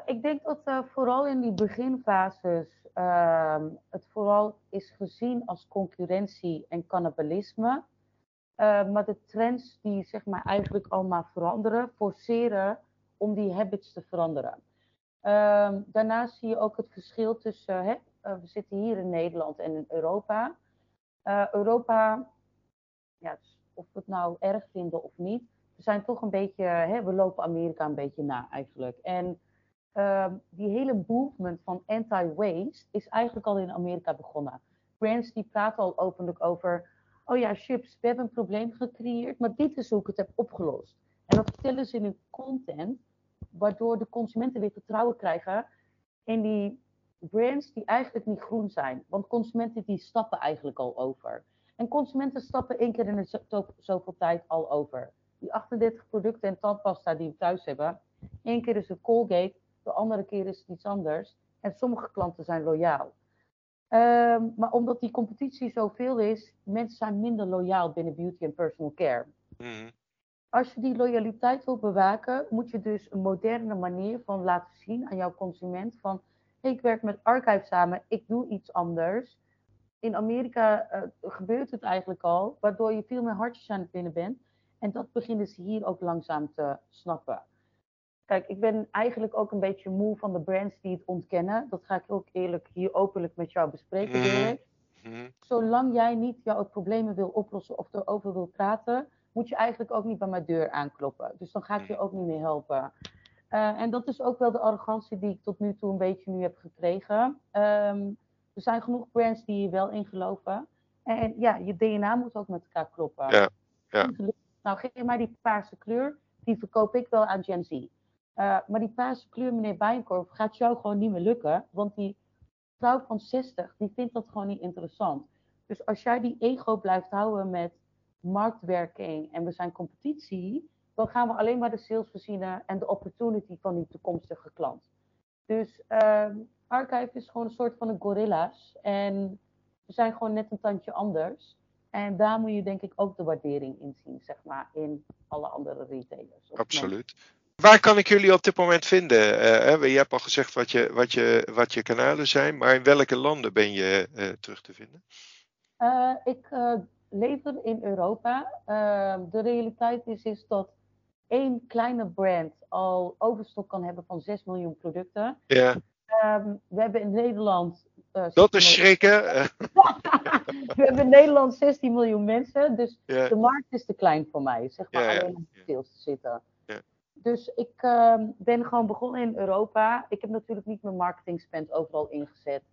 [0.05, 6.87] ik denk dat vooral in die beginfases uh, het vooral is gezien als concurrentie en
[6.87, 7.83] cannibalisme.
[8.55, 12.79] Maar de trends die zeg maar eigenlijk allemaal veranderen, forceren
[13.17, 14.59] om die habits te veranderen.
[15.23, 19.59] Uh, daarnaast zie je ook het verschil tussen, hè, uh, we zitten hier in Nederland
[19.59, 20.55] en in Europa.
[21.23, 22.27] Uh, Europa,
[23.17, 23.37] ja,
[23.73, 25.43] of we het nou erg vinden of niet,
[25.75, 28.97] we zijn toch een beetje, hè, we lopen Amerika een beetje na eigenlijk.
[29.01, 29.39] En
[29.93, 34.61] uh, die hele movement van anti-waste is eigenlijk al in Amerika begonnen.
[34.97, 36.89] Brands die praten al openlijk over,
[37.25, 40.29] oh ja, chips, we hebben een probleem gecreëerd, maar dit is hoe ik het heb
[40.35, 40.95] opgelost.
[41.25, 42.99] En dat vertellen ze in hun content,
[43.51, 45.65] waardoor de consumenten weer vertrouwen krijgen
[46.23, 46.83] in die
[47.19, 49.03] brands die eigenlijk niet groen zijn.
[49.07, 51.43] Want consumenten die stappen eigenlijk al over.
[51.75, 55.13] En consumenten stappen één keer in de zoveel tijd al over.
[55.39, 57.99] Die 38 producten en tandpasta die we thuis hebben,
[58.43, 61.37] één keer is het Colgate, de andere keer is het iets anders.
[61.59, 63.13] En sommige klanten zijn loyaal.
[63.89, 68.93] Um, maar omdat die competitie zoveel is, mensen zijn minder loyaal binnen beauty en personal
[68.93, 69.25] care.
[69.57, 69.91] Mm.
[70.51, 75.09] Als je die loyaliteit wil bewaken, moet je dus een moderne manier van laten zien
[75.09, 76.21] aan jouw consument van
[76.61, 79.39] hey, ik werk met Archive samen, ik doe iets anders.
[79.99, 84.13] In Amerika uh, gebeurt het eigenlijk al, waardoor je veel meer hartjes aan het binnen
[84.13, 84.41] bent.
[84.79, 87.43] En dat beginnen ze hier ook langzaam te snappen.
[88.25, 91.67] Kijk, ik ben eigenlijk ook een beetje moe van de brands die het ontkennen.
[91.69, 94.59] Dat ga ik ook eerlijk hier openlijk met jou bespreken, mm
[95.03, 95.33] -hmm.
[95.39, 100.03] Zolang jij niet jouw problemen wil oplossen of erover wil praten, moet je eigenlijk ook
[100.03, 101.31] niet bij mijn deur aankloppen.
[101.39, 102.93] Dus dan ga ik je ook niet meer helpen.
[103.49, 106.31] Uh, en dat is ook wel de arrogantie die ik tot nu toe een beetje
[106.31, 107.39] nu heb gekregen.
[107.51, 108.17] Um,
[108.53, 110.67] er zijn genoeg brands die hier wel in geloven.
[111.03, 113.29] En ja, je DNA moet ook met elkaar kloppen.
[113.29, 113.49] Ja,
[113.89, 114.09] ja.
[114.61, 117.71] Nou, geef mij die paarse kleur, die verkoop ik wel aan Gen Z.
[117.71, 117.87] Uh,
[118.67, 121.65] maar die paarse kleur, meneer Bijenkorf, gaat jou gewoon niet meer lukken.
[121.69, 122.17] Want die
[122.77, 125.25] vrouw van 60, die vindt dat gewoon niet interessant.
[125.65, 127.73] Dus als jij die ego blijft houden met
[128.21, 132.87] marktwerking en we zijn competitie, dan gaan we alleen maar de sales verzinnen en de
[132.87, 134.89] opportunity van die toekomstige klant.
[135.45, 136.25] Dus uh,
[136.67, 138.77] Archive is gewoon een soort van een gorilla's.
[138.81, 139.39] En
[139.85, 141.57] we zijn gewoon net een tandje anders.
[141.89, 145.47] En daar moet je denk ik ook de waardering in zien, zeg maar, in alle
[145.47, 146.53] andere retailers.
[146.53, 147.15] Absoluut.
[147.55, 149.17] Waar kan ik jullie op dit moment vinden?
[149.81, 152.83] Uh, je hebt al gezegd wat je, wat, je, wat je kanalen zijn, maar in
[152.83, 155.03] welke landen ben je uh, terug te vinden?
[156.23, 156.49] Ik
[157.11, 158.61] lever in Europa.
[159.31, 160.69] de realiteit is, is dat
[161.27, 165.37] één kleine brand al overstok kan hebben van 6 miljoen producten.
[165.45, 165.75] Ja.
[166.23, 167.85] Um, we hebben in Nederland.
[168.33, 169.21] dat is schrikken.
[170.75, 173.27] we hebben in Nederland 16 miljoen mensen, dus ja.
[173.27, 176.41] de markt is te klein voor mij, zeg maar, ja, alleen om stil te zitten.
[177.23, 180.05] Dus ik uh, ben gewoon begonnen in Europa.
[180.09, 182.63] Ik heb natuurlijk niet mijn marketing spend overal ingezet.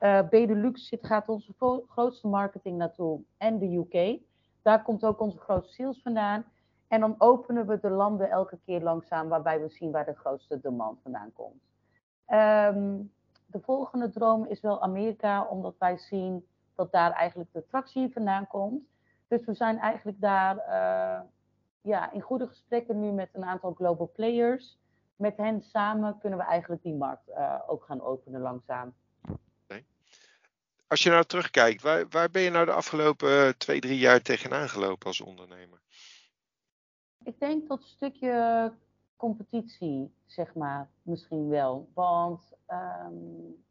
[0.00, 1.54] Uh, Benelux zit, gaat onze
[1.88, 4.20] grootste marketing naartoe en de UK.
[4.62, 6.44] Daar komt ook onze grootste sales vandaan.
[6.88, 10.60] En dan openen we de landen elke keer langzaam, waarbij we zien waar de grootste
[10.60, 11.62] demand vandaan komt.
[12.26, 12.96] Ehm,
[13.46, 18.46] de volgende droom is wel Amerika, omdat wij zien dat daar eigenlijk de tractie vandaan
[18.46, 18.82] komt.
[19.28, 21.20] Dus we zijn eigenlijk daar uh,
[21.80, 24.78] ja, in goede gesprekken nu met een aantal global players.
[25.16, 28.94] Met hen samen kunnen we eigenlijk die markt uh, ook gaan openen langzaam.
[30.88, 34.22] Als je nou terugkijkt, waar, waar ben je nou de afgelopen uh, twee, drie jaar
[34.22, 35.80] tegenaan gelopen als ondernemer?
[37.24, 38.72] Ik denk dat stukje
[39.16, 41.90] competitie, zeg maar, misschien wel.
[41.94, 43.64] Want um,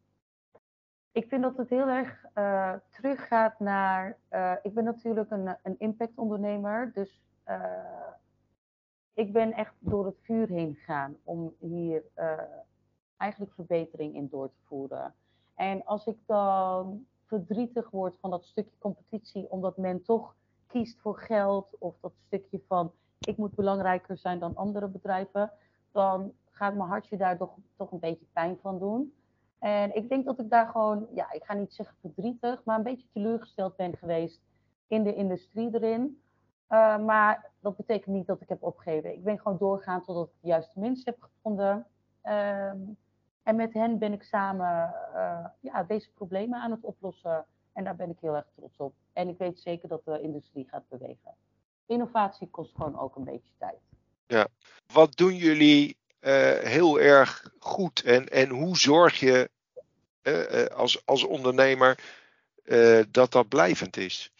[1.12, 4.18] ik vind dat het heel erg uh, teruggaat naar.
[4.32, 7.22] Uh, ik ben natuurlijk een, een impactondernemer, dus
[9.14, 12.04] ik ben echt door het vuur heen gegaan om hier
[13.18, 15.16] eigenlijk verbetering in door te voeren.
[15.58, 20.36] En als ik dan verdrietig word van dat stukje competitie, omdat men toch
[20.68, 25.52] kiest voor geld of dat stukje van ik moet belangrijker zijn dan andere bedrijven,
[25.92, 29.14] dan gaat mijn hartje daar toch, toch een beetje pijn van doen.
[29.60, 32.84] En ik denk dat ik daar gewoon, ja, ik ga niet zeggen verdrietig, maar een
[32.84, 34.42] beetje teleurgesteld ben geweest
[34.88, 36.22] in de industrie erin.
[36.70, 39.14] Uh, maar dat betekent niet dat ik heb opgegeven.
[39.14, 41.88] Ik ben gewoon doorgaan totdat ik de juiste mensen heb gevonden.
[42.24, 42.98] Um,
[43.48, 47.46] en met hen ben ik samen uh, ja, deze problemen aan het oplossen.
[47.74, 48.94] En daar ben ik heel erg trots op.
[49.14, 51.36] En ik weet zeker dat de industrie gaat bewegen.
[51.86, 53.80] Innovatie kost gewoon ook een beetje tijd.
[54.26, 54.48] Ja,
[54.94, 58.04] wat doen jullie uh, heel erg goed?
[58.04, 59.50] En, en hoe zorg je
[60.24, 62.00] uh, als, als ondernemer
[63.12, 64.34] dat dat blijvend is?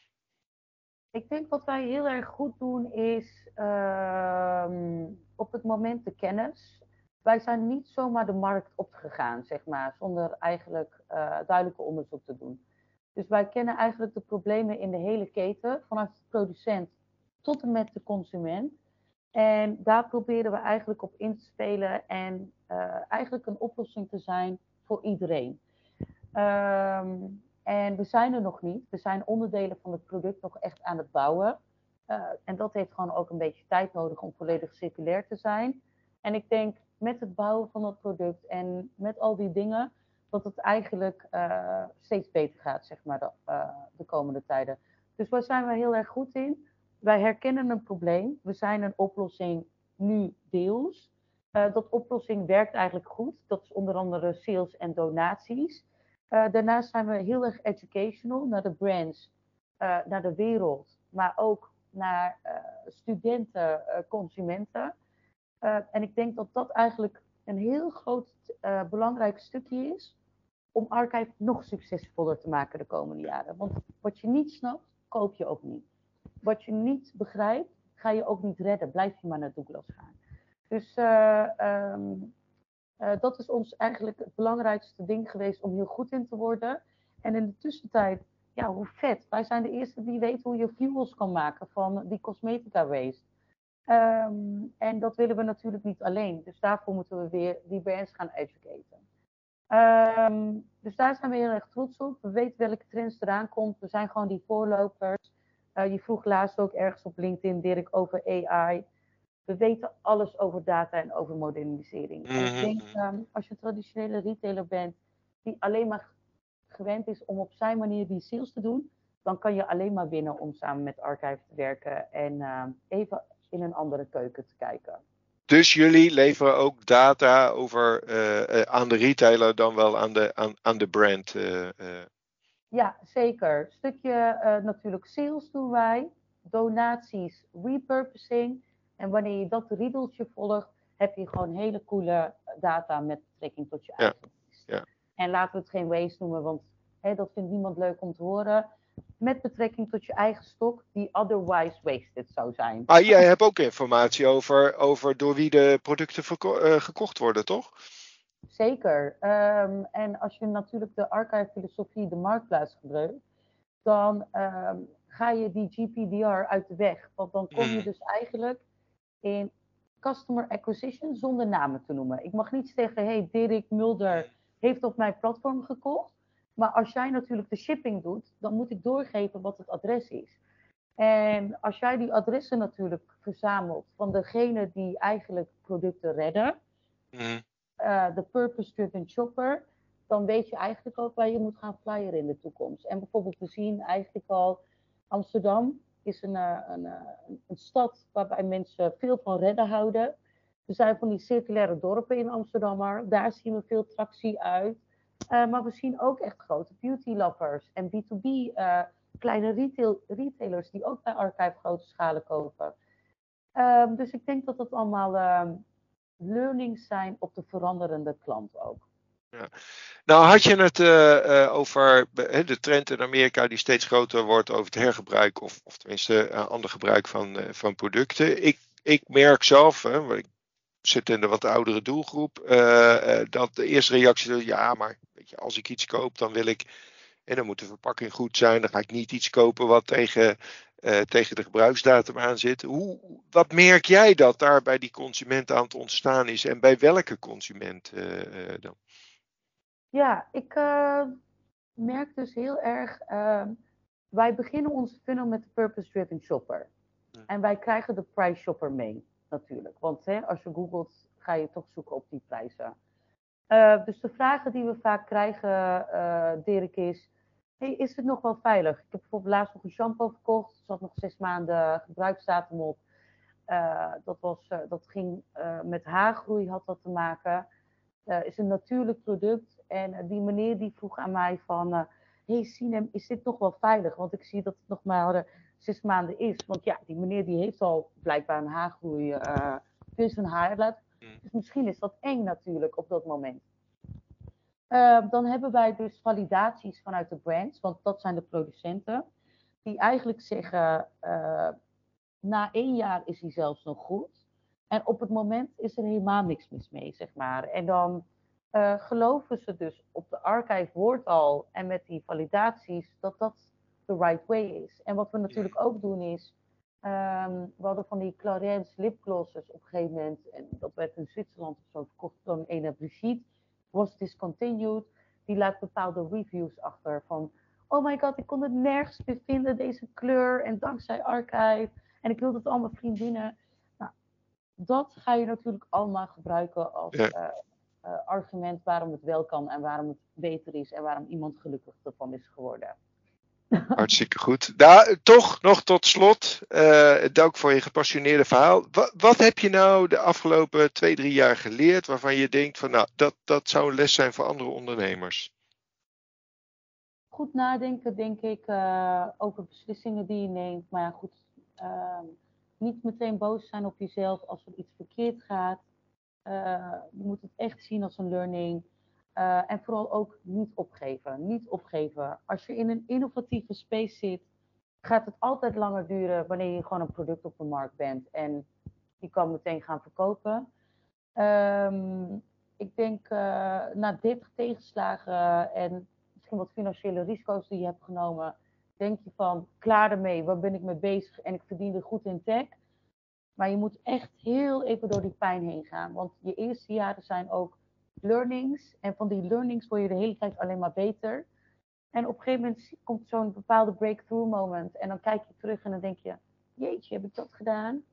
[1.12, 6.78] Ik denk wat wij heel erg goed doen is ehm, op het moment de kennis.
[7.28, 11.04] Wij zijn niet zomaar de markt opgegaan, zeg maar, zonder eigenlijk
[11.48, 12.66] duidelijke onderzoek te doen.
[13.14, 16.90] Dus wij kennen eigenlijk de problemen in de hele keten, vanaf de producent
[17.42, 18.74] tot en met de consument.
[19.32, 24.20] En daar proberen we eigenlijk op in te spelen en uh, eigenlijk een oplossing te
[24.20, 25.60] zijn voor iedereen.
[26.34, 28.90] Um, en we zijn er nog niet.
[28.90, 31.58] We zijn onderdelen van het product nog echt aan het bouwen.
[32.08, 35.82] Uh, en dat heeft gewoon ook een beetje tijd nodig om volledig circulair te zijn.
[36.22, 39.92] En ik denk met het bouwen van dat product en met al die dingen,
[40.30, 43.30] dat het eigenlijk uh, steeds beter gaat, zeg maar, de,
[43.98, 44.78] de komende tijden.
[45.16, 46.68] Dus waar zijn we heel erg goed in?
[47.00, 48.40] wij herkennen een probleem.
[48.44, 51.12] We zijn een oplossing nu deels.
[51.52, 53.36] Uh, dat oplossing werkt eigenlijk goed.
[53.48, 55.86] Dat is onder andere sales en donaties.
[56.30, 59.32] Daarnaast zijn we heel erg educational naar de brands,
[59.78, 62.40] naar de wereld, maar ook naar
[62.86, 64.96] studenten, consumenten.
[65.92, 68.34] En ik denk dat dat eigenlijk een heel groot
[68.90, 70.18] belangrijk stukje is
[70.72, 73.58] om Archive nog succesvoller te maken de komende jaren.
[73.58, 75.86] Want wat je niet snapt, koop je ook niet
[76.42, 78.92] wat je niet begrijpt, ga je ook niet redden.
[78.92, 80.16] Blijf je maar naar Douglas gaan.
[80.68, 82.34] Dus um,
[83.00, 86.82] uh, dat is ons eigenlijk het belangrijkste ding geweest om heel goed in te worden.
[87.22, 89.28] En in de tussentijd, ja, hoe vet.
[89.30, 93.26] Wij zijn de eerste die weten hoe je fuels kan maken van die cosmetica waste.
[93.90, 96.42] Um, en dat willen we natuurlijk niet alleen.
[96.44, 99.06] Dus daarvoor moeten we weer die brands gaan educaten.
[99.70, 102.18] Um, dus daar zijn we heel erg trots op.
[102.22, 103.80] We weten welke trends eraan komt.
[103.80, 105.34] We zijn gewoon die voorlopers.
[105.74, 108.86] Uh, je vroeg laatst ook ergens op LinkedIn, Dirk, over AI.
[109.44, 112.28] We weten alles over data en over modernisering.
[112.28, 112.38] Mm -hmm.
[112.38, 112.82] En ik mhm, denk,
[113.14, 114.96] um, als je een traditionele retailer bent,
[115.42, 116.08] die alleen maar
[116.68, 120.10] gewend is om op zijn manier die sales te doen, dan kan je alleen maar
[120.10, 124.54] winnen om samen met Archive te werken en uh, even in een andere keuken te
[124.58, 125.00] kijken.
[125.46, 130.36] Dus jullie leveren ook data over uh, uh, aan de retailer dan wel aan de,
[130.36, 131.34] aan, aan de brand?
[131.34, 131.70] Uh,
[132.68, 133.68] ja, zeker.
[133.70, 136.08] Stukje uh, natuurlijk sales doen wij,
[136.42, 138.64] donaties, repurposing.
[138.96, 143.86] En wanneer je dat riedeltje volgt, heb je gewoon hele coole data met betrekking tot
[143.86, 144.04] je ja.
[144.04, 144.32] eigen
[144.66, 144.86] ja.
[145.16, 146.62] En laten we het geen waste noemen, want
[147.02, 148.66] hè, dat vindt niemand leuk om te horen.
[149.18, 152.84] Met betrekking tot je eigen stok, die otherwise wasted zou zijn.
[152.86, 157.72] Maar jij hebt ook informatie over, over door wie de producten uh, gekocht worden, toch?
[158.48, 159.18] Zeker.
[159.22, 163.20] Um, en als je natuurlijk de archive-filosofie, de marktplaats gebruikt,
[163.82, 167.10] dan um, ga je die GPDR uit de weg.
[167.16, 168.60] Want dan kom je dus eigenlijk
[169.20, 169.52] in
[170.00, 172.24] customer acquisition zonder namen te noemen.
[172.24, 176.14] Ik mag niet zeggen, hey, Dirk Mulder heeft op mijn platform gekocht.
[176.58, 180.40] Maar als jij natuurlijk de shipping doet, dan moet ik doorgeven wat het adres is.
[180.96, 186.60] En als jij die adressen natuurlijk verzamelt van degene die eigenlijk producten redden,
[187.10, 187.46] mm
[187.82, 189.64] uh, de purpose-driven shopper,
[190.08, 192.86] dan weet je eigenlijk ook waar je moet gaan flyeren in de toekomst.
[192.86, 194.60] En bijvoorbeeld, we zien eigenlijk al
[195.08, 196.86] Amsterdam is een, een,
[197.48, 200.16] een stad waarbij mensen veel van redden houden.
[200.66, 204.78] Er zijn van die circulaire dorpen in Amsterdam, maar daar zien we veel tractie uit.
[205.30, 208.54] Maar we zien ook echt grote beauty lovers en B2B
[209.20, 212.74] kleine retail, retailers die ook bij Archive grote schalen kopen.
[213.52, 215.52] Ehm, dus ik denk dat dat allemaal uh,
[216.18, 218.88] learnings zijn op de veranderende klant ook.
[219.30, 219.50] Ja.
[220.06, 222.08] Nou had je het uh, over
[222.46, 226.70] de trend in Amerika die steeds groter wordt over het hergebruik of, of tenminste ander
[226.70, 228.44] gebruik van, van producten.
[228.44, 230.24] Ik, ik merk zelf, hè,
[230.90, 232.44] zit in de wat oudere doelgroep,
[233.30, 236.46] dat de eerste reactie is ja, maar weet je, als ik iets koop dan wil
[236.46, 236.66] ik
[237.28, 238.62] en dan moet de verpakking goed zijn.
[238.62, 240.38] Dan ga ik niet iets kopen wat tegen,
[240.80, 242.62] uh, tegen de gebruiksdatum aan zit.
[242.62, 246.46] Hoe, wat merk jij dat daar bij die consument aan het ontstaan is?
[246.46, 248.76] En bij welke consument uh, dan?
[249.90, 250.54] Ja, ik
[251.74, 253.00] merk dus heel erg.
[253.00, 253.50] Ehm,
[254.10, 256.70] wij beginnen onze funnel met de purpose-driven shopper.
[257.26, 259.80] En wij krijgen de price shopper mee, natuurlijk.
[259.80, 262.74] Want hè, als je googelt, ga je toch zoeken op die prijzen.
[263.48, 267.10] Uh, dus de vragen die we vaak krijgen, uh, Dirk, is:
[267.58, 268.78] hey, is het nog wel veilig?
[268.78, 270.58] Ik heb bijvoorbeeld laatst nog een shampoo verkocht.
[270.58, 272.78] Er zat nog zes maanden gebruiksdatum op.
[273.48, 275.24] Uh, dat, was, dat ging
[275.64, 277.48] met haargroei, had dat te maken.
[278.24, 279.64] is een natuurlijk product.
[279.68, 281.88] En die meneer die vroeg aan mij van...
[282.26, 283.96] hey Sinem, is dit nog wel veilig?
[283.96, 285.26] Want ik zie dat het nog maar
[285.58, 286.46] zes maanden is.
[286.46, 289.18] Want ja, die meneer die heeft al blijkbaar een haargroei...
[289.96, 290.56] dus een haar
[291.00, 291.20] Mm.
[291.22, 293.42] Dus misschien is dat eng natuurlijk op dat moment.
[294.70, 299.06] Uh, dan hebben wij dus validaties vanuit de brands, want dat zijn de producenten,
[299.64, 301.50] die eigenlijk zeggen, uh,
[302.20, 304.26] na één jaar is hij zelfs nog goed.
[304.68, 307.44] En op het moment is er helemaal niks mis mee, zeg maar.
[307.44, 308.06] En dan
[308.52, 313.50] uh, geloven ze dus op de archive woord al en met die validaties dat dat
[313.88, 314.82] de right way is.
[314.84, 316.36] En wat we natuurlijk ook doen is,
[316.82, 320.30] Um, we hadden van die Clarins lipglosses op een gegeven moment.
[320.30, 323.24] En dat werd in Zwitserland of zo verkocht door een ene Brigitte.
[323.70, 324.84] Was discontinued.
[325.26, 327.32] Die laat bepaalde reviews achter van...
[327.68, 330.44] Oh my god, ik kon het nergens meer vinden, deze kleur.
[330.44, 331.70] En dankzij Archive.
[332.02, 333.38] En ik wilde het allemaal vriendinnen.
[333.78, 333.92] Nou,
[334.56, 337.30] dat ga je natuurlijk allemaal gebruiken als uh, uh,
[338.06, 339.50] argument waarom het wel kan.
[339.50, 340.72] En waarom het beter is.
[340.72, 342.76] En waarom iemand gelukkig ervan is geworden.
[343.78, 344.54] Hartstikke goed.
[344.58, 348.66] Nou, toch nog tot slot, uh, dank voor je gepassioneerde verhaal.
[348.72, 352.72] Wat, wat, heb je nou de afgelopen twee, drie jaar geleerd waarvan je denkt van
[352.72, 355.32] nou, dat, dat zou een les zijn voor andere ondernemers?
[357.08, 360.66] Goed nadenken, denk ik, uh, over beslissingen die je neemt.
[360.70, 361.12] Maar ja, goed,
[361.62, 362.00] uh,
[362.58, 365.60] niet meteen boos zijn op jezelf als er iets verkeerd gaat.
[366.92, 368.64] je moet het echt zien als een learning.
[369.18, 371.28] Uh, en vooral ook niet opgeven.
[371.28, 372.20] Niet opgeven.
[372.26, 374.22] Als je in een innovatieve space zit,
[374.82, 378.48] gaat het altijd langer duren wanneer je gewoon een product op de markt bent en
[378.98, 380.52] je kan meteen gaan verkopen.
[381.14, 382.24] Um,
[382.58, 383.20] ik denk uh,
[383.74, 388.36] na 30 tegenslagen en misschien wat financiële risico's die je hebt genomen,
[388.76, 392.06] denk je van klaar ermee, waar ben ik mee bezig en ik verdien er goed
[392.06, 392.48] in tech.
[393.34, 397.04] Maar je moet echt heel even door die pijn heen gaan, want je eerste jaren
[397.04, 397.58] zijn ook
[398.02, 398.76] learnings.
[398.80, 401.26] En van die learnings word je de hele tijd alleen maar beter.
[401.90, 404.78] En op een gegeven moment komt zo'n bepaalde breakthrough moment.
[404.78, 406.16] En dan kijk je terug en dan denk je,
[406.54, 407.84] jeetje, heb ik dat gedaan?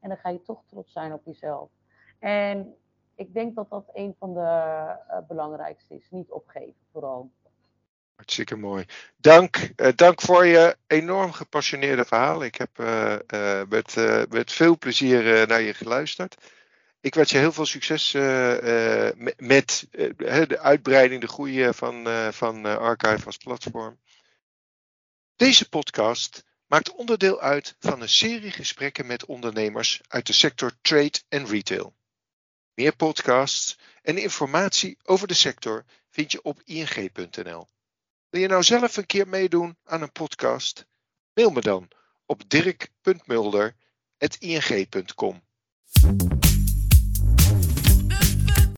[0.00, 1.70] En dan ga je toch trots zijn op jezelf.
[2.18, 2.74] En
[3.14, 6.06] ik denk dat dat een van de uh, belangrijkste is.
[6.10, 7.30] Niet opgeven, vooral.
[8.14, 8.84] Hartstikke mooi.
[9.16, 12.44] Dank, uh, dank voor je enorm gepassioneerde verhaal.
[12.44, 13.94] Ik heb uh, met,
[14.28, 16.61] met veel plezier naar je geluisterd.
[17.02, 22.06] Ik wens je heel veel succes uh, uh, met uh, de uitbreiding, de groei van,
[22.32, 24.00] van Archive als platform.
[25.36, 31.20] Deze podcast maakt onderdeel uit van een serie gesprekken met ondernemers uit de sector trade
[31.28, 31.94] en retail.
[32.74, 37.68] Meer podcasts en informatie over de sector vind je op ing.nl.
[38.28, 40.86] Wil je nou zelf een keer meedoen aan een podcast?
[41.34, 41.88] Mail me dan
[42.26, 45.42] op dirk.mulder.ing.com.